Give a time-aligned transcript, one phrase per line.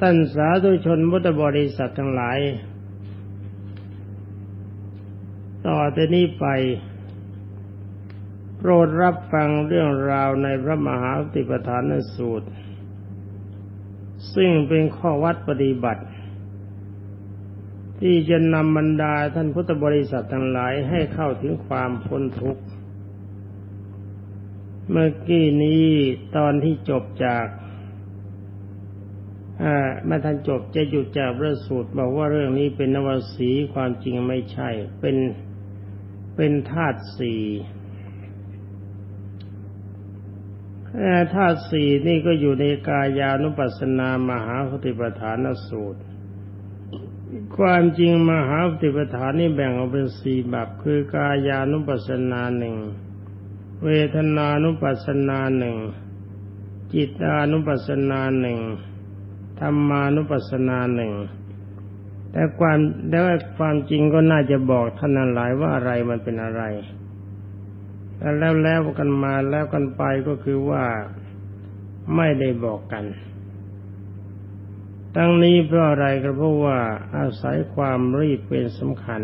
[0.00, 2.38] ท่านสาธุชนพุทธบริษัททั้งหลาย
[5.66, 6.46] ต่อแต่นี้ไป
[8.58, 12.48] โปรดรับฟังเรื่องราวในพระมหาติปฐานสูตร
[14.34, 16.04] ซึ่งเป็นข้อวัดปฏิบัติ
[18.00, 22.64] ที่จะนำบรรดาท่านพุทธบริษัททั้งหลายให้เข้าถึงความพ้นทุกข์
[24.90, 25.86] เมื่อกี้นี้
[26.36, 27.46] ตอนที่จบจาก
[30.04, 34.68] เมื่อท่านจบจะหยุดจากพระสูตรบอกว่าเรื่องนี้เป็นนวสีความจริงไม่ใช่
[35.00, 35.16] เป็น
[36.36, 37.42] เป็นธาตุสี่
[41.34, 46.00] ธาตุสี่นี่ก็อยู่ในกายานุปัสสนามหาสติปฐานสูตร
[47.56, 52.76] ความจริงมหาสติปฐานนี่แบ่งออกเป็นสี่แบบคือกายานุปัสสนาหนึ่ง
[53.84, 55.76] เวทนานุปัสสนาหนึ่ง
[56.92, 58.58] จิตานุปัสสนาหนึ่ง
[59.60, 61.12] ธรรมานุปัสสนาหนึ่ง
[62.32, 66.62] แต่ความแต่ว่าความจริงก็น่าจะบอกท่านนั้นหลายว่าอะไรมันเป็นอะไร
[68.16, 70.84] แต่แล้วแล้วกันมาแล้วกันไปก็คือว่า
[72.16, 73.04] ไม่ได้บอกกัน
[75.16, 76.78] ตั้งนี้เพราะอะไรก็เพราะว่า
[77.16, 79.20] อาศัยความรีบเป็นสำคัญ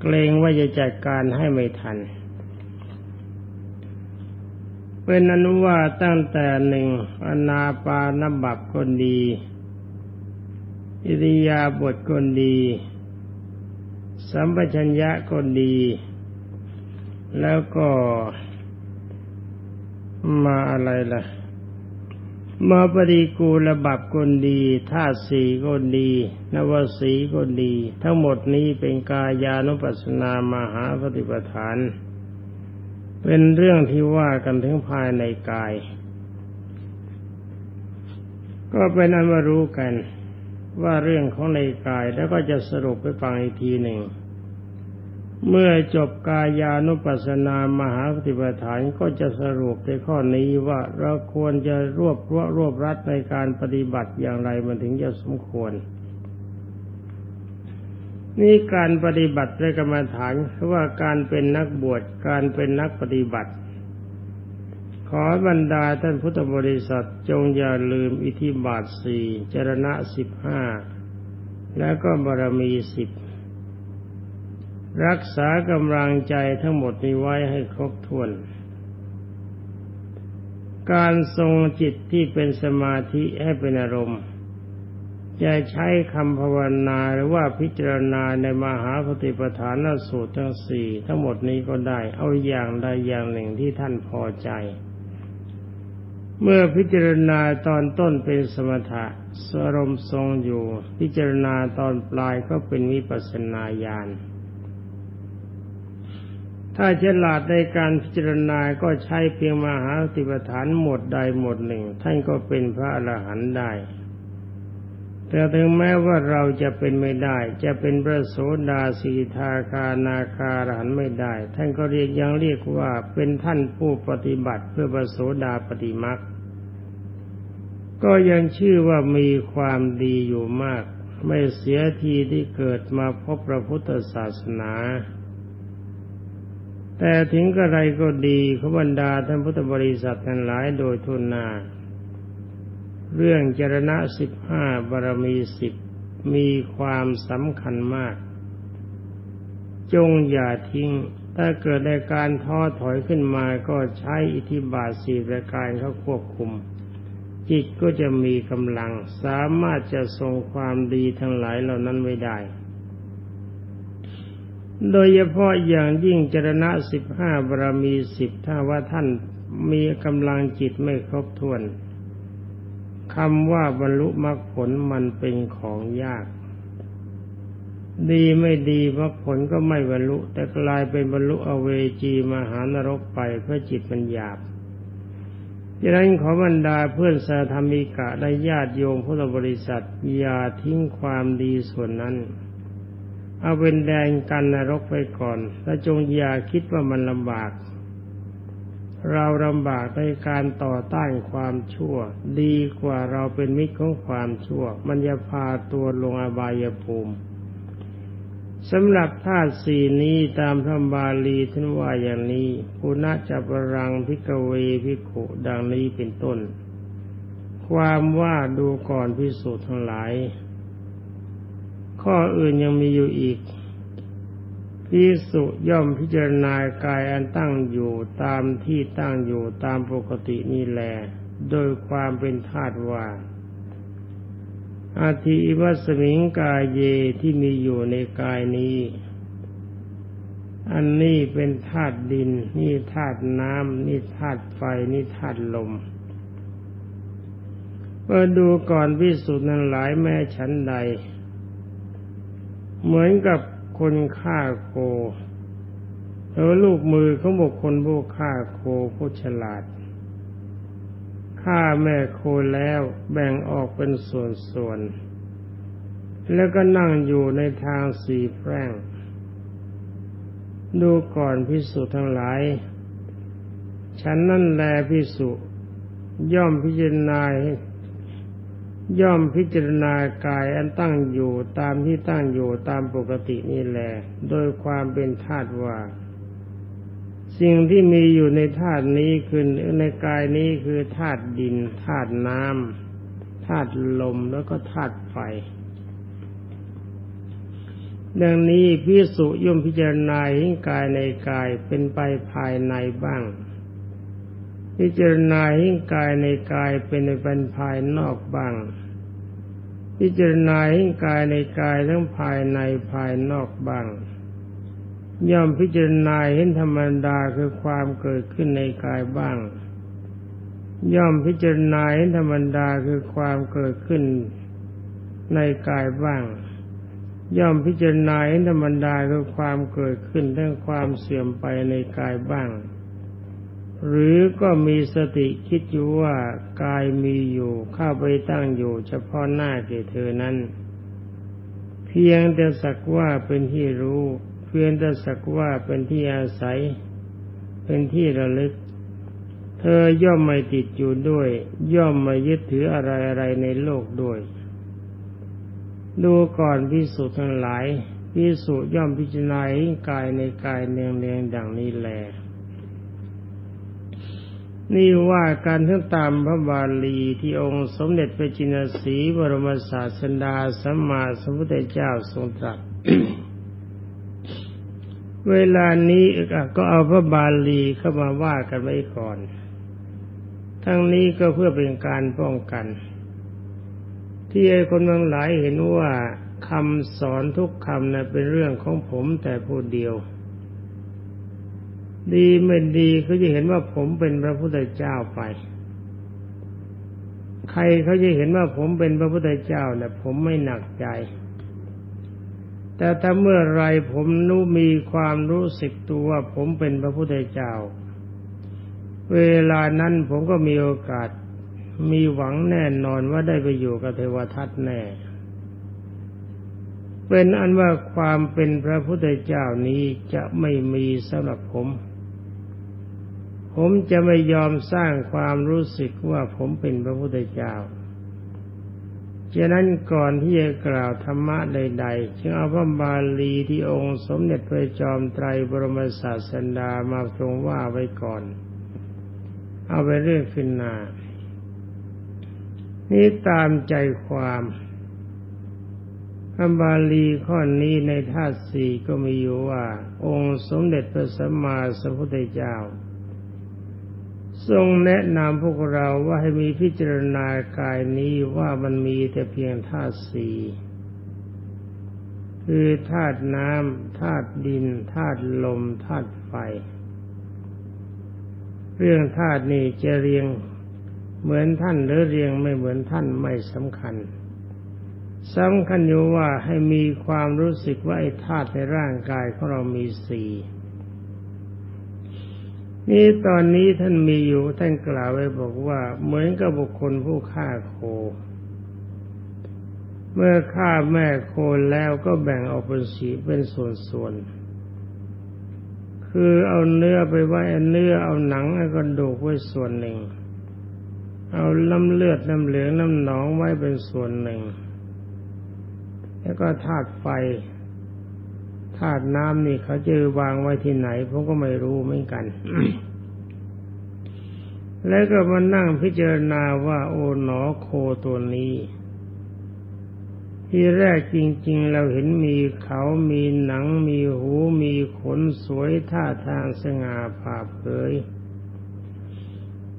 [0.00, 1.96] เกรงว่าจะจัดการให้ไม่ทัน
[5.14, 6.88] เป็นอนุว่าตั้งแต่หนึ่ง
[7.26, 9.20] อนาปานบับคนดี
[11.06, 12.58] อิริยาบถคนดี
[14.30, 15.76] สัมปชัญญะคนดี
[17.40, 17.88] แล้วก็
[20.44, 21.22] มาอะไรล่ะ
[22.70, 26.10] มาปฏิกูลบับคนดีธาตุสีคนดี
[26.54, 31.78] นวสีคนดี ทั้งหมดนี้เป็นกายานุปัสสนามหาปฏิปทาน
[33.24, 35.72] เป็นเรื่องที่ว่ากันถึงภายในกาย
[38.72, 39.92] ก็เป็นอันว่ารู้กัน
[40.82, 44.00] ว่าเรื่องของในกายแล้วก็จะสรุปไปฟังอีกทีหนึ่ง
[45.48, 55.72] เมื่อจบกายานุปัสสนามหาปฏิปทานก็จะสรุปในข้อนี้ว่าเราควรจะรวบรวบรวบรัดในการปฏิบัติอย่างไรมันถึงจะสมควร
[58.40, 63.52] นี่การปฏิบัติในกรรมฐานคือว่าการเป็นนักบวชการเป็นนักปฏิบัติ
[65.08, 70.62] ขอบรรดาท่านพุทธบริษัทจงอย่าลืมอิทธิบาทสี่จรณะสิบห้า
[71.78, 73.08] แล้วก็บารมีสิบ
[75.06, 78.28] รักษากำลังใจทั้งหมดนี้ไว้ให้ครบถ้วน
[80.92, 84.20] การทรงจิตที่เป็นสมาธิให้เป็นอารมณ์
[85.42, 94.50] จะใช้คำภาวนาหรือว่าพิจารณาในมหาปฏิปทานสูตรทั้งสี่ทั้งหมดนี้ก็ได้ เอาอย่างใดอย่างหนึ่งที่ท่านพอใจ
[96.42, 99.04] เมื่อพิจารณาตอนต้นเป็นสมถะ
[99.48, 100.64] สรมทรงอยู่
[100.98, 104.08] พิจารณาตอนปลายก็เป็นวิปัสนาญาณ
[106.76, 113.70] ถ้าฉลาดในการพิจารณาก็ใช้เพียงมหาติปฐานหมดใดหมดหนึ่ง ท่านก็เป็นพระอรหันต์ได้
[115.34, 118.36] แต่ถึงแม้ว่าเราจะเป็นไม่ได้ จะเป็นพระโส
[118.70, 126.18] ดาสีทาคานาคาหันไม่ได้ ท่านก็เรียกยังเรียกว่าเป็นท่านผู้ปฏิบัติเพื่อพระโสดาปฏิมัก
[128.04, 130.84] ก็ยังชื่อว่ามีความดีอยู่มาก
[131.26, 134.72] ไม่เสียทีที่เกิดมาพบพระพุทธศาสนา
[136.98, 141.46] แต่ถึงกระไรก็ดีขบันดาท่านพุทธบริษัททั้งหลายโดยทุนนา
[143.16, 145.74] เรื่องจรณะสิบห้าบารมีสิบ
[146.34, 148.14] มีความสำคัญมาก
[149.94, 150.90] จงอย่าทิ้ง
[151.36, 156.50] ถ้าเกิดในการท้อถอยขึ้นมาก็ใช้อิทธิบาทสี่ประการเขาควบคุม
[157.50, 158.92] จิตก็จะมีกำลัง
[159.22, 162.38] สามารถจะทรงความดีทั้งหลายเหล่านั้นไว้ได้
[164.90, 169.06] โดยเฉพาะอย่างยิ่งจรณะสิบห้าบารมีสิบถ้าว่าท่าน
[169.72, 171.60] มีกำลังจิตไม่ครบถ้วน
[173.14, 176.24] คำว่าบรรลุมรรคผลมันเป็นของยาก
[178.10, 181.68] ดีไม่ดีมรรคผลก็ไม่บรรลุ แต่กลายเป็นบรรลุอเว
[182.02, 184.38] จีมหานรกไปเพื่อจิตมันหยาบ
[185.80, 189.84] ดังนั้นขอบรรดาเพื่อนสาธรรมิกะและญาติโยมพุทธบริษัท
[190.18, 192.16] อย่าทิ้งความดีส่วนนั้น
[193.40, 197.50] เอาเป็นแดงกันนรกไปก่อน และจงอย่าคิดว่ามันลำบาก
[199.10, 201.96] เราลำบากในการต่อต้านความชั่ว
[202.40, 207.14] ดีกว่าเราเป็นมิตรของความชั่ว มันจะพาตัวลงอบายภูมิ
[208.70, 213.42] สำหรับธาตุสี่นี้ตามพระบาลีท่านว่าอย่างนี้ปุณจับ
[213.74, 214.50] รังพิกเว
[214.84, 216.38] พิขุดังนี้เป็นต้น
[217.64, 220.12] คความว่าดูก่อนพิสูจน์ทั้งหลาย
[222.02, 223.38] ข้ออื่นยังมีอยู่อีก
[224.94, 226.54] พิสุย่อมพิจารณา
[226.84, 227.92] กายอันตั้งอยู่
[228.22, 230.94] ตามที่ตั้งอยู่ตามปกตินี่แหละ
[231.50, 233.06] โดยความเป็นธาตุว่า
[235.00, 236.80] อาทิวัสมิงกายเย
[237.20, 238.78] ที่มีอยู่ในกายนี้
[240.72, 244.60] อันนี้เป็นธาตุดิน นี่ธาตุน้ำนี่ธาตุไฟ
[244.92, 245.70] นี่ธาตุลม
[248.04, 250.74] เมื่อดูก่อนพิสุนั้นหลายแม่ชั้นใด
[252.84, 253.40] เหมือนกับ
[253.86, 254.72] คนฆ่าโค
[256.32, 258.60] แล้วลูกมือของบุคคลผู้ฆ่าโค
[258.96, 259.62] ผู้ฉลาด
[261.42, 262.20] ฆ่าแม่โค
[262.54, 262.80] แล้ว
[263.12, 268.70] แบ่งออกเป็นส่วนๆ แล้วก็นั่งอยู่ในทางสีแพร่ง
[270.80, 272.40] ดูก่อนพิสุทั้งหลาย
[274.00, 275.30] ฉันนั่นแลพิสุ
[276.34, 277.22] ย่อมพิจารณา
[279.00, 279.94] ย่อมพิจารณา
[280.26, 283.92] กายอันตั้งอยู่ตามที่ตั้งอยู่ตามปกตินี่แหละ
[284.30, 285.78] โดยความเป็นธาตุว่า
[287.40, 289.44] สิ่งที่มีอยู่ในธาตุนี้คือ
[289.78, 293.70] ในกายนี้คือธาตุดินธาตุน้ำธาตุ
[294.00, 295.16] ลมแล้วก็ธาตุไฟ
[298.22, 301.98] ดังนี้พิสุย่อมพิจารณาเห็นกายในกายเป็นไป
[302.32, 302.74] ภายใน
[303.04, 303.22] บ้าง
[304.78, 308.54] พิจารณาเห็นกายในกายเป็นเป็นภายนอกบ้าง
[309.98, 312.58] พิจารณาเห็นกายในกายทั้งภายใน
[312.90, 313.86] ภายนอกบ้าง
[315.30, 319.36] ย่อมพิจารณาเห็นธรรมดาคือความเกิดขึ้นในกายบ้าง
[320.94, 324.02] ย่อมพิจารณาเห็นธรรมดาคือความเกิดขึ้น
[325.34, 326.22] ในกายบ้าง
[327.38, 332.48] ย่อมพิจารณาเห็นธรรมดาคือความเกิดขึ้นทั้งความเสื่อมไปในกายบ้าง
[333.86, 336.16] หรือก็มีสติคิดอยู่ว่า
[336.62, 340.36] กายมีอยู่เข้าไปตั้งอยู่ เฉพาะหน้าแก่เธอนั้น
[341.86, 344.04] เพียงแต่สักว่าเป็นที่รู้
[344.46, 346.58] เพียงแต่สักว่าเป็นที่อาศัย
[347.64, 348.52] เป็นที่ระลึก
[349.60, 351.28] เธอย่อมไม่ติดอยู่ด้วย
[351.74, 354.18] ย่อมไม่ยึดถืออะไรอะไรในโลกด้วย
[356.04, 357.64] ดูก่อนพิสุทั้งหลาย
[358.12, 359.42] พิสุย่อมพิจารณา
[359.88, 361.90] กายในกายเนืองๆดังนี้แล
[364.74, 372.58] นี่ว่าการทั้งตามพระบาลีที่องค์สมเด็จพระจินสีบรมศาสดาสัมมาสัมพุทธเจ้าทรงตรัส
[375.30, 376.06] เวลานี้
[376.56, 379.18] ก็เอาพระบาลีเข้ามาว่ากันไว้ก่อน
[380.64, 382.66] ทั้งนี้ก็เพื่อเป็นการป้องกัน
[384.30, 385.90] ที่ไอ้คนบางหลายเห็นว่า
[386.48, 389.94] คำสอนทุกคำนะเป็นเรื่องของผมแต่ผู้เดียว
[392.14, 395.20] ดีไม่ดีเขาจะเห็นว่าผมเป็นพระพุทธเจ้าไป
[397.50, 400.86] ใครเขาจะเห็นว่าผมเป็นพระพุทธเจ้าเนี่ยผมไม่หนักใจ
[402.76, 407.52] แต่ถ้าเมื่อไรผมนู้มีความรู้สึกตัวว่าผมเป็นพระพุทธเจ้า
[409.14, 409.20] เว
[409.50, 411.08] ลานั้นผมก็มีโอกาส
[411.90, 414.80] มีหวังแน่นอนว่าได้ไปอยู่กับเทวทัตแน่
[417.08, 419.82] เป็นอันว่าความเป็นพระพุทธเจ้านี้
[420.14, 421.66] จะไม่มีสำหรับผม
[423.56, 427.54] ผมจะไม่ยอมสร้างความรู้สึกว่าผมเป็นพระพุทธเจ้า
[429.36, 438.22] ฉะนั้นก่อนที่จะกล่าวธรรมะใดๆจึงเอาพระบาลีที่องค์สมเด็จพระจอมไตรบรมศาสดามาทรงว่าไว้ก่อน
[439.68, 440.74] เอาไปเรื่องขึ้นนา
[442.90, 443.74] นี่ตามใจ
[444.06, 444.42] ความ
[446.34, 449.64] พระบาลีข้อนี้ในธาตุสี่ก็มีอยู่ว่า
[450.06, 452.56] องค์สมเด็จพระสัมมาสัมพุทธเจ้า
[454.48, 457.26] ทรงแนะนำพวกเราว่าให้มีพิจารณา
[457.58, 460.38] กายนี้ว่ามันมีแต่เพียงธาตุสี่
[462.44, 466.32] คือธาตุน้ำธาตุดินธาตุลมธาตุไฟ
[468.78, 470.26] เรื่องธาตุนี้จะเรียง
[471.22, 473.94] เหมือนท่านหรือเรียงไม่เหมือนท่านไม่สำคัญ
[475.36, 480.30] สำคัญอยู่ว่าให้มีความรู้สึกว่าไอ้ธาตุในร่างกายของเรามีสี่
[482.90, 487.76] นี่ตอนนี้ท่านมีอยู่ท่านกล่าวไว้บอกว่า เหมือนกับบุคคลผู้ฆ่าโค
[490.14, 491.34] เมื่อฆ่าแม่โค
[491.70, 499.98] แล้วก็แบ่งออกเป็นสีเป็นส่วนๆคือเอาเนื้อไปไว้เนื้อเอาหนังเอากระดูกไว้ส่วนหนึ่ง
[501.32, 504.40] เอาล้ำเลือดน้ำเหลืองน้ำหนองไว้เป็นส่วนหนึ่ง
[506.22, 507.06] แล้วก็ธาตุไฟ
[508.82, 512.24] ธาตุน้ำนี่เขาจะวางไว้ที่ไหนผมก็ไม่รู้เหมือนกัน
[514.88, 517.68] แล้วก็มานั่งพิจารณาว่าโอ๋หนอโค
[518.04, 518.54] ตัวนี้
[520.48, 521.16] ที่แรกจ
[521.48, 527.60] ริง ๆ เราเห็นมีเขามีหนังมีหูมีขนสวยท่าทางสง่าผ่าเผ
[527.90, 527.92] ย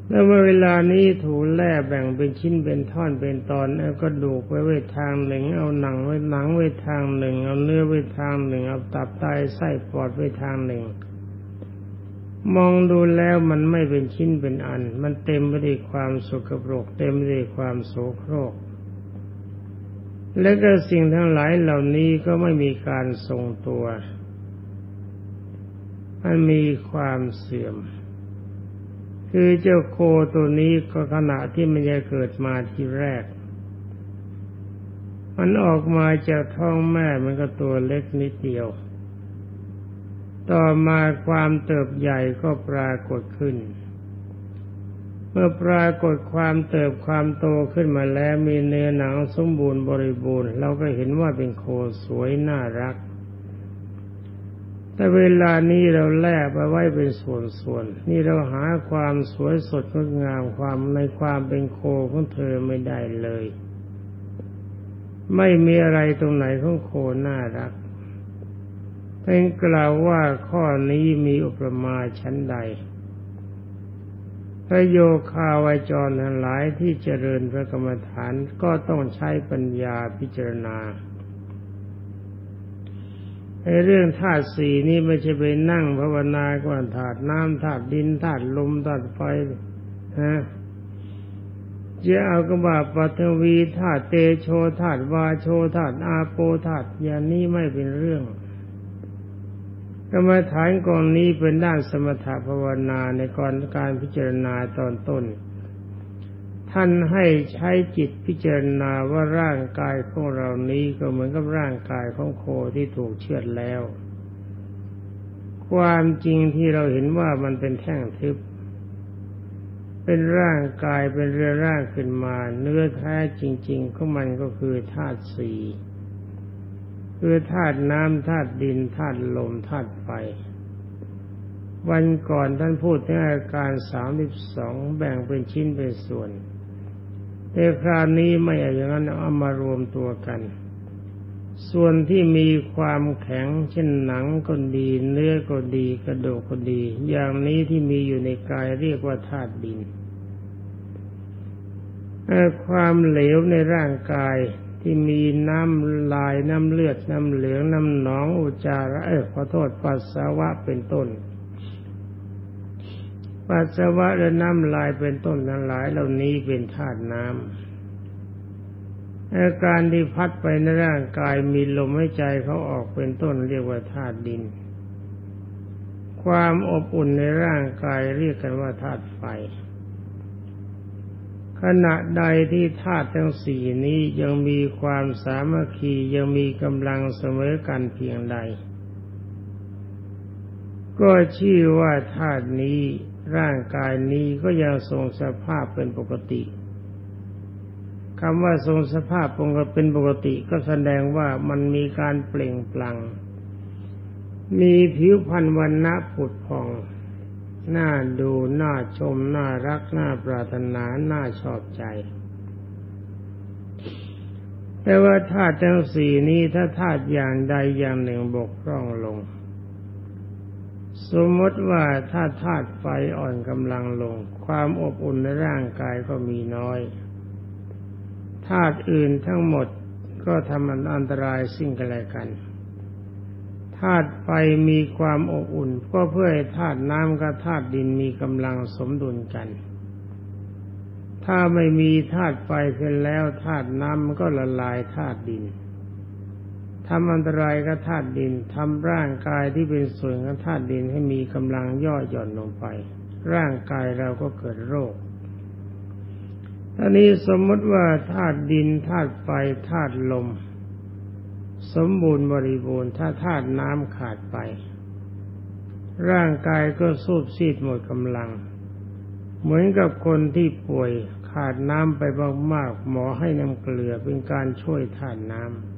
[0.09, 10.83] แล้วเวลานี้ถูแล่แบ่งเป็นชิ้นเป็นท่อนเป็นตอนเอากระดูกไว้ไว้ทางหนึ่ง เอาหนังไว้หนังไว้ทางหนึ่ง เอาเนื้อไว้ทางหนึ่งเอาตับไตไส้ปอดไว้ทางหนึ่ง
[12.55, 18.53] มองดูแล้วมันไม่เป็นชิ้นเป็นอัน มันเต็มไปด้วยความสุขปรก เต็มไปด้วยความโสโครก
[20.41, 23.85] และก็สิ่งทั้งหลายเหล่านี้ก็ไม่มีการทรงตัว
[26.21, 27.75] มันมีความเสื่อม
[29.35, 29.97] คือเจ้าโค
[30.35, 33.23] ตัวนี้ก็ขณะที่มันจะเกิดมาที่แรก
[35.37, 38.67] มันออกมาจากท้องแม่มันก็ตัวเล็กนิดเดียว
[40.51, 43.55] ต่อมาความเติบใหญ่ก็ปรากฏขึ้น
[45.31, 51.65] เมื่อปรากฏความเติบความโตขึ้นมาแล้วมีเนื้อหนังสมบูรณ์บริบูรณ์ เราก็เห็นว่าเป็นโค
[52.03, 52.95] สวยน่ารัก
[54.95, 61.79] แต่เวลานี้เราแลกไปไว้เป็นส่วนๆ นี่เราหาความสวยสดงดงามความในความเป็นโค
[62.11, 63.45] ของเธอไม่ได้เลย
[65.37, 66.91] ไม่มีอะไรตรงไหนของโค
[67.25, 67.73] น่ารัก
[69.23, 72.55] เป็นกล่าวว่าข้อนี้มีอุปมาชั้นใด
[74.67, 74.97] พระโย
[75.31, 78.33] คาวาจรทั้งหลายที่เจริญพระกรรมฐาน
[78.63, 80.77] ก็ต้องใช้ปัญญาพิจารณา
[83.63, 89.21] ไอ้เรื่องธาตุสี่นี่ไม่ใช่ไปนั่งภาวนาก่อนธาตุน้ำธาตุดินธาตุลมธาตุไฟ
[90.21, 90.35] ฮะ
[92.05, 94.47] จะเอากระบาปัทวีธาตุเตโช
[94.81, 98.23] ธาตุวาโชธาตุอาโปธาตุอย่างนี้ไม่เป็นเรื่อง
[100.11, 105.23] กรรมฐานกองนี้เป็นด้านสมถภาวนาในก่อนการพิจารณาตอนต้น
[106.73, 112.43] ท่านให้ใช้จิตพิจารณาว่าร่างกายของเรานี้ก็เหมือนกับร่างกายของโค
[112.75, 113.81] ที่ถูกเชือดแล้ว
[115.69, 118.37] ความจริงที่เราเห็นว่ามันเป็นแท่งทึบ
[120.05, 125.61] เป็นร่างกายเป็นเรือร่างขึ้นมา เนื้อแท้จริง ๆ ของมันก็คือธาตุสี่
[127.19, 130.09] คือธาตุน้ำธาตุดินธาตุลมธาตุไฟ
[131.89, 136.29] วันก่อนท่านพูดถึงอาการสามสิบสองแบ่งเป็นชิ้นเป็นส่วน
[137.53, 140.41] แต่คราวนี้ไม่อย่างนั้นเอามารวมตัวกัน
[141.71, 149.79] ส่วนที่มีความแข็งเช่นหนังก็ดีเนื้อก็ดีกระดูกก็ดี อย่างนี้ที่มีอยู่ในกายเรียกว่าธาตุดิน
[152.65, 154.37] ความเหลวในร่างกาย
[154.81, 161.07] ที่มีน้ำลายน้ำเลือดน้ำเหลืองน้ำหนองอุจจาระเออขอโทษปัสสาวะเป็นต้น
[163.47, 167.35] ปัสสาวะและน้ำลายเป็นต้นทั้งหลายเหล่านี้เป็นธาตุน้ำ
[169.35, 174.41] อาการที่พัดไปในร่างกายมีลมหายใจเขาออกเป็นต้นเรียกว่าธาตุดิน
[176.23, 179.21] ความอบอุ่นในร่างกายเรียกกันว่าธาตุไฟ
[181.61, 182.23] ขณะใด
[182.53, 188.37] ที่ธาตุทั้งสี่นี้ยังมีความสามัคคียังมีกำลังเสมอกันเพียงใด
[191.01, 192.81] ก็ชื่อว่าธาตุนี้
[193.37, 196.41] ร่างกายนี้ก็ยังทรงสภาพเป็นปกติ
[198.19, 202.97] คำว่าทรงสภาพปกเป็นปกติก็แสดงว่ามันมีการเปล่งปลั่ง
[204.59, 206.67] มีผิวพรรณวันณะผุดผ่อง
[207.75, 207.89] น่า
[208.19, 211.83] ดูน่าชมน่ารักน่าปรารถนาน่าชอบใจ
[214.83, 219.17] แต่ว่าธาตุทั้งสี่นี้ถ้าธาตุอย่างใดอย่างหนึ่งบกพร่องลง
[221.11, 222.85] สมมติว่าถ้าธาตุไฟ
[223.17, 226.79] อ่อนกำลังลง ความอบอุ่นในร่างกายก็มีน้อย
[228.47, 229.67] ธาตุอื่นทั้งหมด
[230.25, 232.27] ก็ทำอันตรายสิ่งกันและกัน
[233.79, 234.29] ธาตุไฟ
[234.69, 239.47] มีความอบอุ่น ก็เพื่อให้ธาตุน้ำกับธาตุดินมีกำลังสมดุลกัน
[241.25, 245.43] ถ้าไม่มีธาตุไฟเสร็จแล้วธาตุน้ำมันก็ละลายธาตุดิน
[246.87, 252.65] ทำอันตรายกับธาตุดินทำร่างกายที่เป็นส่วนของธาตุดินให้มีกำลังย่อหย่อนลงไป
[253.33, 254.93] ร่างกายเราก็เกิดโรค
[256.77, 259.29] ตอนนี้สมมติว่าธาตุดินธาตุไฟ
[259.69, 260.27] ธาตุลม
[261.75, 264.37] สมบูรณ์บริบูรณ์ถ้าธาตุน้ำขาดไป
[266.11, 268.29] ร่างกายก็สูบซีดหมดกำลัง
[269.43, 270.91] เหมือนกับคนที่ป่วย
[271.31, 272.03] ขาดน้ำไป
[272.53, 275.72] มากๆหมอให้น้ำเกลือเป็นการช่วยธาตุน้ำ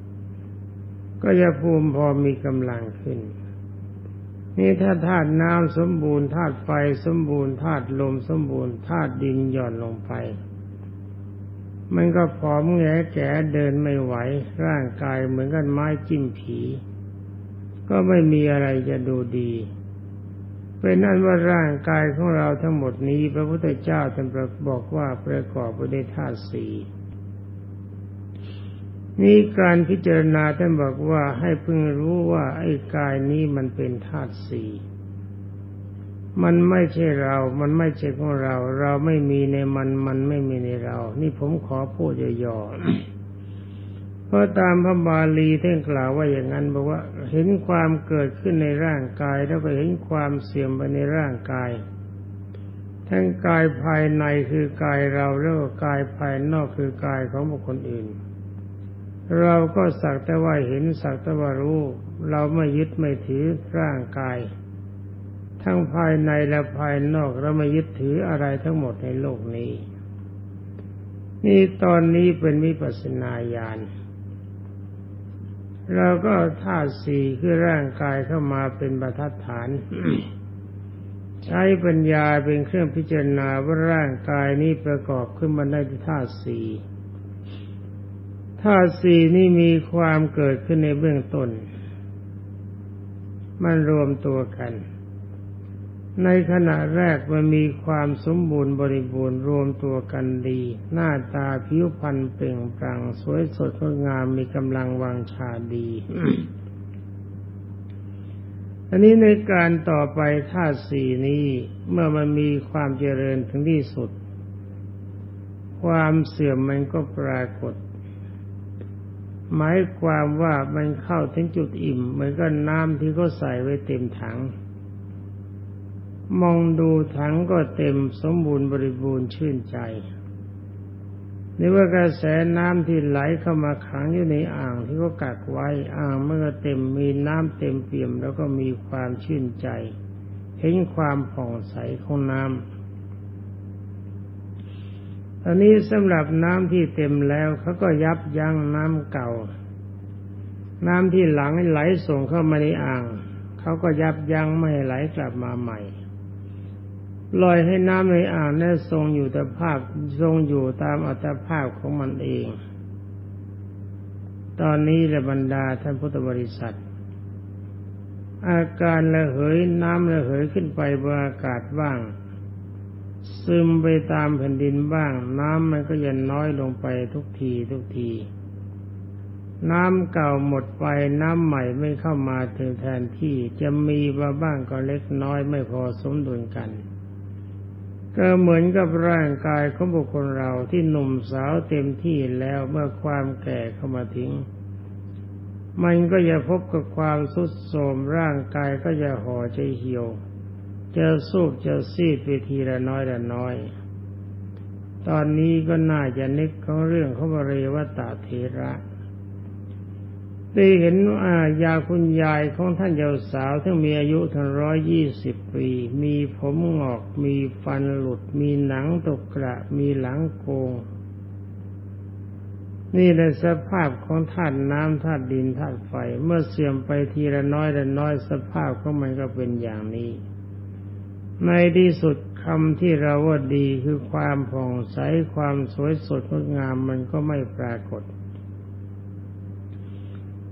[1.22, 3.18] ก็จะภูมิพอมีกำลังขึ้น
[4.58, 6.70] นี่ถ้าธาตุน้ำสมบูรณ์ธาตุไฟ
[7.04, 10.12] สมบูรณ์ธาตุลมสมบูรณ์ธาตุดินหย่อนลงไป
[11.94, 14.14] มันก็ผอมแงแก่เดินไม่ไหว
[14.66, 16.60] ร่างกายเหมือนกันไม้จิ้มผี
[17.88, 19.52] ก็ไม่มีอะไรจะดูดี
[20.80, 24.26] เป็นนั่นว่าร่างกายของเราทั้งหมดนี้ พระพุทธเจ้าท่าน
[24.68, 26.72] บอกว่าประกอบไปด้วยธาตุสี่
[29.22, 34.70] นี่การพิจารณาท่านบอกว่าให้พึงรู้ว่าไอ้กายนี้มันเป็นธาตุสี่
[36.42, 42.12] มันไม่ใช่เรา มันไม่ใช่ของเรา เราไม่มีในมัน มันไม่มีในเรา นี่ผมขอพูด
[42.44, 51.70] ย่อๆ เพราะตามพระบาลีท่านกล่าวว่าอย่างนั้นบอกว่า เห็นความเกิดขึ้นในร่างกาย แล้วก็เห็นความเสื่อมไปในร่างกาย
[53.08, 58.06] ทั้งกายภายในคือกายเราแล้วก็กายภายนอกคือกายของบุคคลอื่น
[59.42, 61.82] เราก็สักแต่ว่าเห็นสักแต่ว่ารู้
[62.30, 63.44] เราไม่ยึดไม่ถือ
[63.80, 64.38] ร่างกาย
[65.62, 69.72] ทั้งภายในและภายนอกเราไม่ยึดถืออะไรทั้งหมดในโลกนี้
[71.46, 73.78] นี่ตอนนี้เป็นวิปัสสนาญาณ
[75.96, 79.68] เราก็ธาตุสี่คือร่างกายเข้ามาเป็นบรรทัดฐาน
[81.44, 86.66] ใช้ปัญญาเป็นเครื่องพิจารณาว่าร่างกายนี้ประกอบขึ้นมาได้ที่ธาตุสี่
[88.62, 91.48] ธาตุสี่นี่มีความเกิดขึ้นในเบื้องต้น
[93.62, 94.72] มันรวมตัวกัน
[96.24, 100.60] ในขณะแรกมันมีความสมบูรณ์บริบูรณ์รวมตัวกันดี
[100.92, 105.88] หน้าตาผิวพรรณเปล่งปลั่งสวยสดงดงามมีกำลังวังชาดี
[108.90, 110.20] อันนี้ในการต่อไป
[110.52, 111.46] ธาตุสี่นี้
[111.90, 114.10] เมื่อมันมีความเจริญถึงที่สุด
[115.82, 117.74] ความเสื่อมมันก็ปรากฏ
[119.54, 124.38] หมายความว่ามันเข้าถึงจุดอิ่ม เหมือนกับน้ำที่เขาใส่ไว้เต็มถัง
[126.40, 129.78] มองดูถังก็เต็มสมบูรณ์บริบูรณ์ชื่นใจ
[131.58, 132.22] นี่ว่ากระแส
[132.58, 139.68] น้ำที่ไหลเข้ามาขังอยู่ในอ่างที่เขากักไว้อ่างเมื่อเต็มมีน้ำเต็มเปี่ยมแล้วก็มีความชื่นใจ
[140.60, 142.75] เห็นความผ่องใสของน้ำ
[145.48, 149.30] อันนี้สำหรับน้ำที่เต็มแล้วเขาก็ยับยั้งน้ำเก่า
[150.86, 153.04] น้ำที่หลังไหลส่งเข้ามาในอ่าง
[153.60, 155.78] เขาก็ยับยั้งไม่ไหลกลับมาใหม่
[157.42, 159.78] ลอยให้น้ำในอ่างนั้นทรงอยู่แต่ภาพ
[160.20, 162.46] ทรงอยู่ตามอัตภาพของมันเอง
[164.60, 166.76] ตอนนี้ระบรรดาท่านพุทธบริษัท
[168.48, 171.98] อาการระเหยน้ำระเหยขึ้นไปบนอากาศบ้าง
[173.46, 178.10] ซึมไปตามแผ่นดินบ้าง น้ำมันก็ยันน้อยลงไปทุกทีทุกที
[179.70, 180.84] น้ำเก่าหมดไป
[181.22, 186.70] น้ำใหม่ไม่เข้ามาถึงแทนที่จะมีมาบ้างก็เล็กน้อยไม่พอสมดุลกัน
[188.16, 194.32] ก็เหมือนกับร่างกายของบุคคลเราที่หนุ่มสาวเต็มที่แล้วเมื่อความแก่เข้ามาทิ้ง
[195.84, 200.06] มันก็จะพบกับความสุดโทมร่างกายก็จะห่อใจเหี่ยว
[200.96, 203.54] จะสูบจะซีดไปทีละน้อยละน้อย
[205.08, 208.28] ตอนนี้ก็น่าจะนึกของเรื่องของเรวตาเท
[208.58, 208.72] ระ
[210.54, 215.68] ได้เห็นว่ายาคุณยายของท่านเยาสาวที่มีอายุถึงร้อยยี่สิบปี
[216.02, 220.72] มีผมงอก มีฟันหลุด มีหนังตกกระ มีหลังโกง
[222.96, 225.92] นี่แหละสภาพของธาตุน้ำธาตุดินธาตุไฟ
[226.24, 230.10] เมื่อเสื่อมไปทีละน้อยละน้อยสภาพของมันก็เป็นอย่างนี้
[231.44, 234.98] ในที่สุดคำที่เราว่าดีคือความผ่องใส
[235.34, 238.02] ความสวยสดงดงามมันก็ไม่ปรากฏ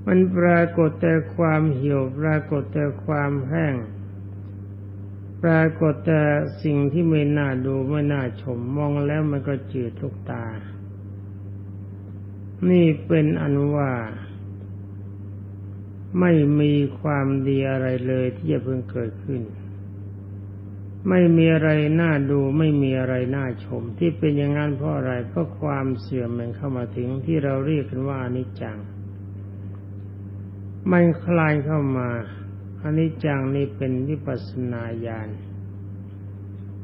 [0.07, 3.75] มันปรากฏแต่ความเหี่ยวปรากฏแต่ความแห้ง
[5.43, 6.23] ปรากฏแต่
[6.63, 10.45] สิ่งที่ไม่น่าดูไม่น่าชมมองแล้วมันก็จืดทุกตา
[12.71, 13.93] นี่เป็นอันว่า
[16.21, 19.43] ไม่มีความดีอะไรเลยที่จะเพิ่งเกิดขึ้น
[21.09, 28.79] ไม่มีอะไรน่าดูไม่มีอะไรน่าชม ที่เป็นอย่างนั้นเพราะอะไรเพราะความเสื่อมมันเข้ามาถึงที่เราเรียกกันว่าอนิจจัง
[30.93, 32.11] มันคลายเข้ามา
[32.83, 35.29] อนิจจังนี่เป็นวิปัสนาญาณ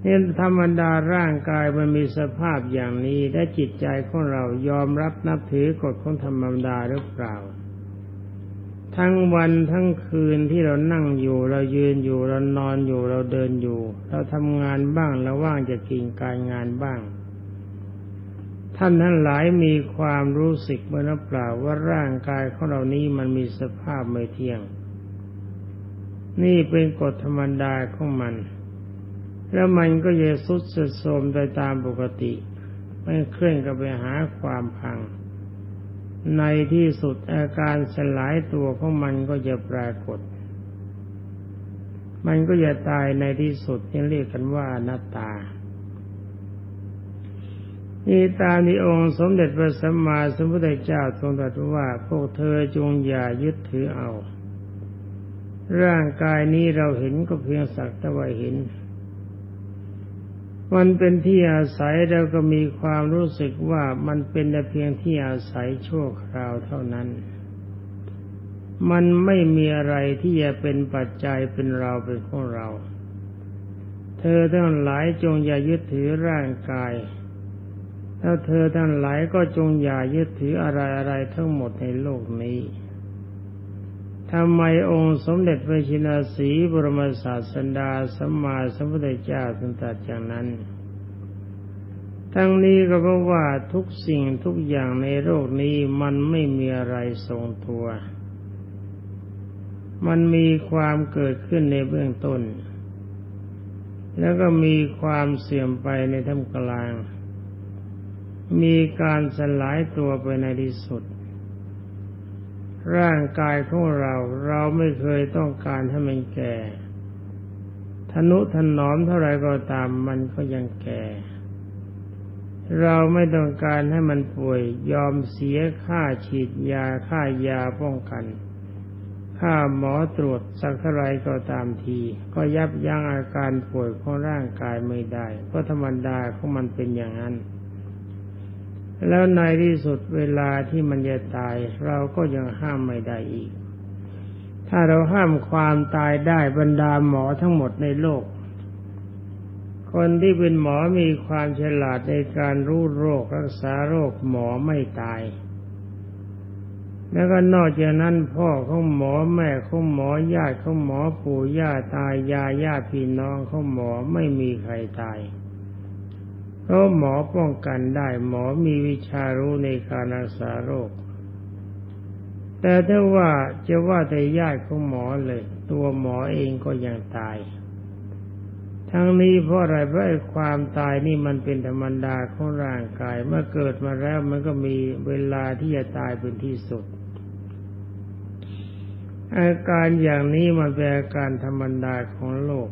[0.03, 7.37] เนี่ยธรรมดาร่างกายมันมีสภาพอย่างนี้และจิตใจของเรายอมรับนับถือกฎของธรรมดาหรือเปล่า
[8.97, 17.01] ทั้งวันทั้งคืนที่เรานั่งอยู่ เรายืนอยู่เรานอนอยู่เราเดินอยู่ เราทำงานบ้างเราว่างจะกินการงานบ้าง
[18.77, 24.61] ท่านทั้งหลายมีความรู้สึกเมื่อเปล่าว่าร่างกายของเรานี้มันมีสภาพไม่เที่ยง
[26.43, 28.35] นี่เป็นกฎธรรมดาของมัน
[29.53, 32.33] แล้วมันก็จะสุดสุดโทมไปตามปกติ
[33.03, 34.99] ไม่เคลื่อนกับไปหาความพัง
[36.39, 36.43] ใน
[36.75, 40.21] ที่สุดอาการสลายตัวของมันก็จะปรากฏ
[42.27, 45.33] มันก็จะตายในที่สุดที่เรียกกันว่านัตตา
[48.09, 54.11] นี่ตามที่องค์สมเด็จพระสัมมาสัมพุทธเจ้าทรงตรัสว่าพวกเธอจงอย่ายึดถือเอา
[55.83, 58.55] ร่างกายนี้เราเห็นก็เพียงสักแต่ว่าเห็น
[60.75, 67.09] มันเป็นที่อาศัยเราก็มีความรู้สึกว่ามันเป็นแต่เพียงที่อาศัยชั่วคราวเท่านั้น
[68.91, 72.69] มันไม่มีอะไรที่จะเป็นปัจจัยเป็นเราเป็นของเรา
[74.21, 76.93] เธอทั้งหลายจงอย่ายึดถือร่างกาย
[78.21, 82.59] แล้วเธอทั้งหลายก็จงอย่ายึดถืออะไรอะไรทั้งหมดในโลกนี้
[84.33, 90.47] ทำไมองค์สมเด็จพระชินาสีบรมศาสดาสัมมาสัมพุทธเจ้าถึงตรัสอย่างนั้น
[92.35, 97.85] ทั้งนี้ก็เพราะว่าทุกสิ่งทุกอย่างในโลกนี้มันไม่มีอะไรทรงตัว
[100.07, 102.41] มันมีความเกิดขึ้นในเบื้องต้น
[104.21, 106.93] แล้วก็มีความเสื่อมไปในท่ามกลาง
[108.63, 111.03] มีการสลายตัวไปในที่สุด
[112.97, 114.15] ร่างกายของเรา
[114.47, 116.57] เราไม่เคยต้องการให้มันแก่
[118.13, 121.05] ทนุถนอมเท่าไรก็ตามมันก็ยังแก่
[122.83, 124.61] เราไม่ต้องการให้มันป่วย
[124.93, 128.25] ยอมเสียค่าฉีดยาค่ายาป้องกัน
[129.39, 132.01] ค่าหมอตรวจสักเท่าไรก็ตามที
[132.35, 137.35] ก็ยับยั้งอาการป่วยของร่างกายไม่ได้ เพราะธรรมดาของมันเป็นอย่างนั้น
[139.09, 143.51] แล้วในที่สุดเวลาที่มันจะตาย เราก็ยังห้ามไม่ได้อีก
[144.69, 148.25] ถ้าเราห้ามความตายได้บรรดาหมอทั้งหมดในโลก
[149.93, 155.23] คนที่เป็นหมอมีความฉลาดในการรู้โรครักษาโรคหมอไม่ตาย
[157.13, 165.19] แล้วก็นอกจากนั้นพ่อของหมอแม่ของหมอญาติของหมอปู่ย่าตายยายญาติพี่น้องของหมอไม่มีใครตาย
[166.71, 170.91] เพราะหมอป้องกันได้หมอมีวิชารู้ในการรักษาโรค
[172.61, 173.31] แต่ถ้าว่า
[173.69, 177.37] จะว่าแต่ญาติของหมอเลย ตัวหมอเองก็ยังตาย
[178.91, 180.05] ทั้งนี้เพราะอะไรเพราะ
[180.35, 186.85] ความตายนี่มันเป็นธรรมดาของร่างกาย เมื่อเกิดมาแล้วมันก็มีเวลาที่จะตายเป็นที่สุด
[189.37, 192.71] อาการอย่างนี้มันเป็นอาการธรรมดาของโลก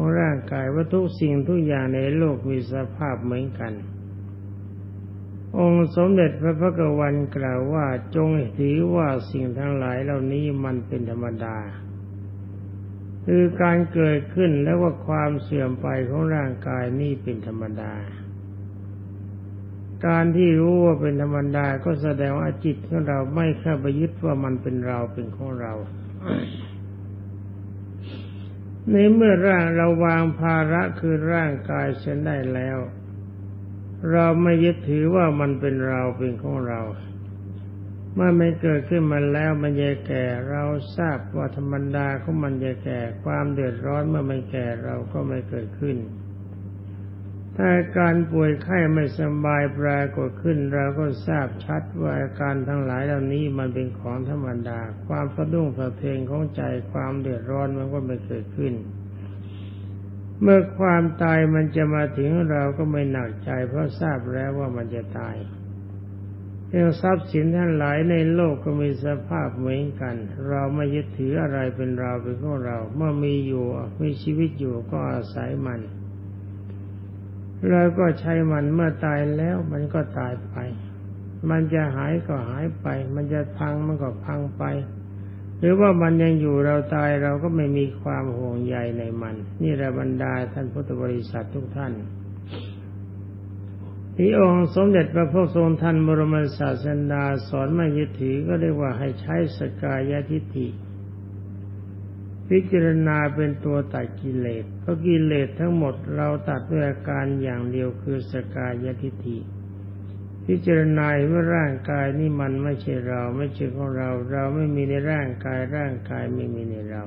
[0.00, 3.72] ของร่างกายว่าทุกสิ่งทุกอย่างในโลกมีสภาพเหมือนกัน
[5.58, 11.56] องค์สมเด็จพระพุทธวันกล่าวว่าจงถือว่าสิ่งทั้งหลายเหล่านี้มันเป็นธรรมดา
[13.26, 17.92] คือการเกิดขึ้นแล้วว่าความเสื่อมไปของร่างกายนี่เป็นธรรมดา
[20.06, 25.72] การที่รู้ว่าเป็นธรรมดาก็แสดงว่าจิตของเราไม่เข้าไปยึดว่ามันเป็นเราเป็นของเรา
[28.90, 32.78] ในเมื่อร่างเราวางภาระคือร่างกายเสียได้แล้ว
[34.12, 36.80] เราไม่ยึดถือว่ามันเป็นเราเป็นของเรา
[38.14, 40.62] เมื่อไม่เกิดขึ้นมาแล้วมันจะแก่ เรา
[40.96, 45.96] ทราบว่าธรรมดาของมันจะแก่ ความเดือดร้อนเมื่อมันแก่เราก็ไม่เกิดขึ้น
[47.60, 58.74] ถ้าการป่วยไข้ไม่สบายปรากฏขึ้นเราก็ทราบชัดว่าอาการทั้งหลายเหล่านี้มันเป็นของธรรมดา ความสะดุ้งสะเทือนของใจความเดือดร้อนมันก็ไม่เกิดขึ้น
[60.42, 65.36] เมื่อความตายมันจะมาถึงเราก็ไม่หนักใจ เพราะทราบแล้วว่ามันจะตาย
[66.68, 70.14] เรื่องทรัพย์สินทั้งหลายในโลกก็มีสภาพเหมือนกัน
[70.48, 73.64] เราไม่ยึดถืออะไรเป็นเราเป็นของเรา เมื่อมีอยู่
[74.02, 75.80] มีชีวิตอยู่ก็อาศัยมัน
[77.70, 80.56] เราก็ใช้มันเมื่อตายแล้วมันก็ตายไป
[81.50, 84.64] มันจะหายก็หายไป มันจะพังมันก็พังไป
[85.58, 91.92] หรือว่ามันยังอยู่เราตายเราก็ไม่มีความห่วงใยในมัน นี่ระบรรดาท่านพุทธบริษัททุกท่าน
[94.16, 100.68] ที่องค์สมเด็จพระพุทธทรงท่านบรมศาสดาสอนไม่ยึดถือก็เรียกว่าให้ใช้สกายทิฏฐิ
[102.48, 109.38] พิจารณาเป็นตัวตัดกิเลส ราะกิเลสทั้งหมดเราตัดด้วยอาการอย่างเดียวคือสกายทิฏฐิ
[110.46, 117.04] พิจารณาว่าร่างกายนี่มันไม่ใช่เราไม่ใช่ของเรา เราไม่มีในร่างกายร่างกายไม่มีในเรา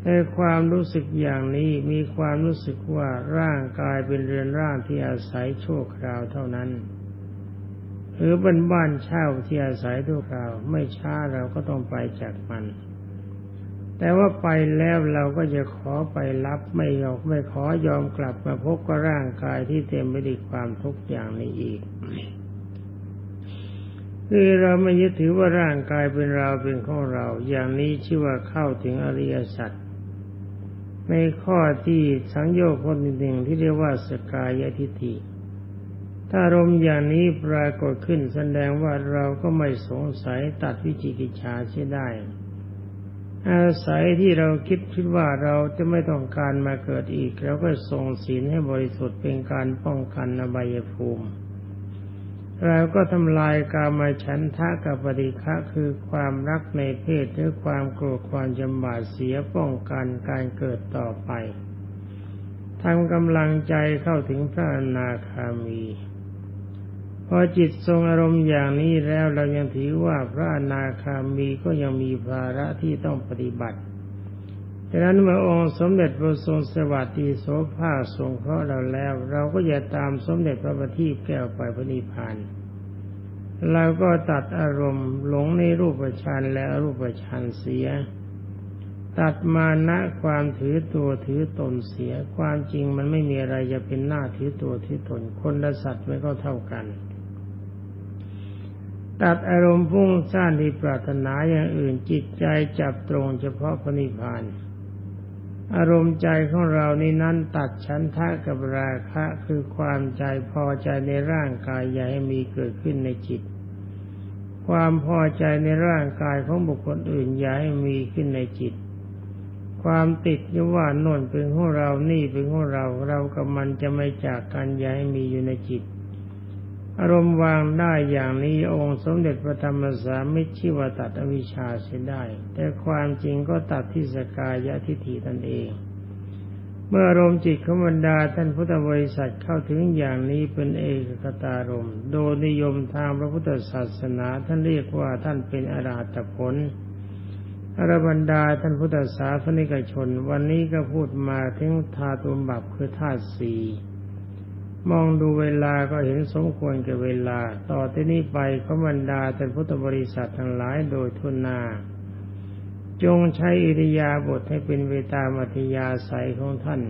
[0.00, 3.08] แต่ความรู้สึกอย่างนี้มีความรู้สึกว่า
[3.38, 6.70] ร่างกายเป็นเรือนร่างที่อาศัยชั่วคราวเท่านั้น
[8.16, 12.64] หรือเป็นบ้านเช่าที่อาศัยทั่วคราว ไม่ช้าเราก็ต้องไปจากมัน
[13.98, 21.80] แต่ว่าไปแล้วเราก็จะขอไปรับไม่ยอมไม่ขอยอมกลับมาพบกับร่างกายที่เต็มไปด้วยความทุกข์อย่างนี้อีก
[24.28, 29.72] คือเราไม่ยึดถือว่าร่างกายเป็นเราเป็นของเรา อย่างนี้ชื่อว่าเข้าถึงอริยสัจ
[31.10, 32.02] ในข้อที่
[32.32, 35.14] สังโยคคนหนึ่งที่เรียกว่าสกายทิฏฐิ
[36.30, 42.06] ถ้ารมอย่างนี้ปรากฏขึ้นแสดงว่าเราก็ไม่สงสัยตัดวิจิกิจฉาเสียได้
[43.50, 51.26] อาศัยที่เราคิดคิดว่าเราจะไม่ต้องการมาเกิดอีกเราก็ทรงศีลให้บริสุทธิ์เป็นการป้องกันอบายภูมิ
[52.66, 61.30] เราก็ทำลายกามาฉันทะกับปฏิฆะคือความรักในเพศหรือความโกรธความจำบาดเสียป้องกันการเกิดต่อไป
[62.82, 65.82] ทำกำลังใจเข้าถึงพระอนาคามี
[67.34, 73.78] พอจิตทรงอารมณ์อย่างนี้แล้วเรายังถือว่าพระอนาคามีก็ยังมีภาระที่ต้องปฏิบัติ
[74.90, 82.36] ดังนั้นเมื่อองค์สมเด็จพระทรงสวัสดีโสภาทรงเคราะห์เราแล้ว เราก็อย่าตามสมเด็จพระบัณฑิตแก้วไปพระนิพพาน
[83.72, 87.86] เราก็ตัดอารมณ์หลงในรูปฌานและรูปฌานเสีย
[89.20, 96.86] ตัดมานะความถือตัวถือตนเสีย ความจริงมันไม่มีอะไรจะเป็นหน้าถือตัวถือตนคนและสัตว์ไม่ก็เท่ากัน
[99.22, 102.44] ตัดอารมณ์พุ่งสร้างที่ปรารถนาอย่างอื่นจิตใจ
[102.80, 104.42] จับตรงเฉพาะพระนิพพาน
[105.76, 113.42] อารมณ์ใจของเรานี่นั้นตัดชั้นทะกับราคะคือความใจพอใจในร่างกายอย่าให้มีเกิดขึ้นในจิต
[114.68, 118.74] ความพอใจในร่างกายของบุคคลอื่นอย่าให้มีขึ้นในจิต
[119.84, 125.82] ความติดยว่าน่นเป็นของเรานี่เป็นของเราเรากับมันจะไม่จากกันอย่าให้มีอยู่ในจิต
[127.00, 132.22] อารมณ์วางได้อย่างนี้องค์สมเด็จพระธรรมสามิชิวตัดอวิชชาเสียได้
[132.54, 135.68] แต่ความจริงก็ตัดที่สกายะทิฏฐิตนเอง
[136.88, 146.54] เมื่ออารมณ์จิตขบรรดาท่านพุทธบริษัทเข้าถึงอย่างนี้เป็นเอกคตารมโดยนิยมทางพระพุทธศาสนาท่านเรียกว่าท่านเป็นอรหัตผล
[147.78, 153.62] อรบรรดาท่านพุทธศาสนิกชน วันนี้ก็พูดมาถึงธาตุบับคือธาตุสี่
[154.90, 157.40] มองดูเวลาก็เห็นสมควรกับเวลา
[157.70, 161.60] ต่อที่นี้ไปขบรรดาแต่พุทธบริษัททั้งหลายโดยทุนนา
[163.04, 166.82] จงใช้อิริยาบถให้เป็นเวตามัธยาศัยของท่าน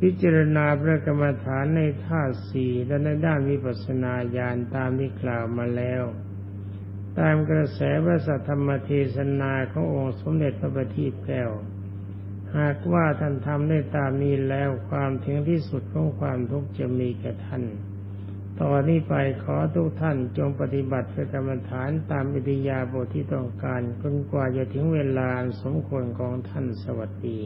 [0.00, 6.02] พิจารณาพระกรรมฐานในท่าสี่และในด้านวิปัสสนาญาณตามที่กล่าวมาแล้ว
[7.18, 11.50] ตามกระแสพระสัทธรรมเทศนาขององค์สมเด็จพระบัณฑิตแก้ว
[12.58, 17.64] หากว่าท่านทำได้ตามนี้แล้วความถึงที่สุดของความทุกข์จะมีแก่ท่าน
[18.60, 25.30] ต่อนนี้ไปขอทุกท่านจงปฏิบัติเป็นกรรมฐานตามอิทยาบทที่ต้องการจนกว่าจะถึงเวลา
[25.62, 27.38] สมควรของท่านสวัสดี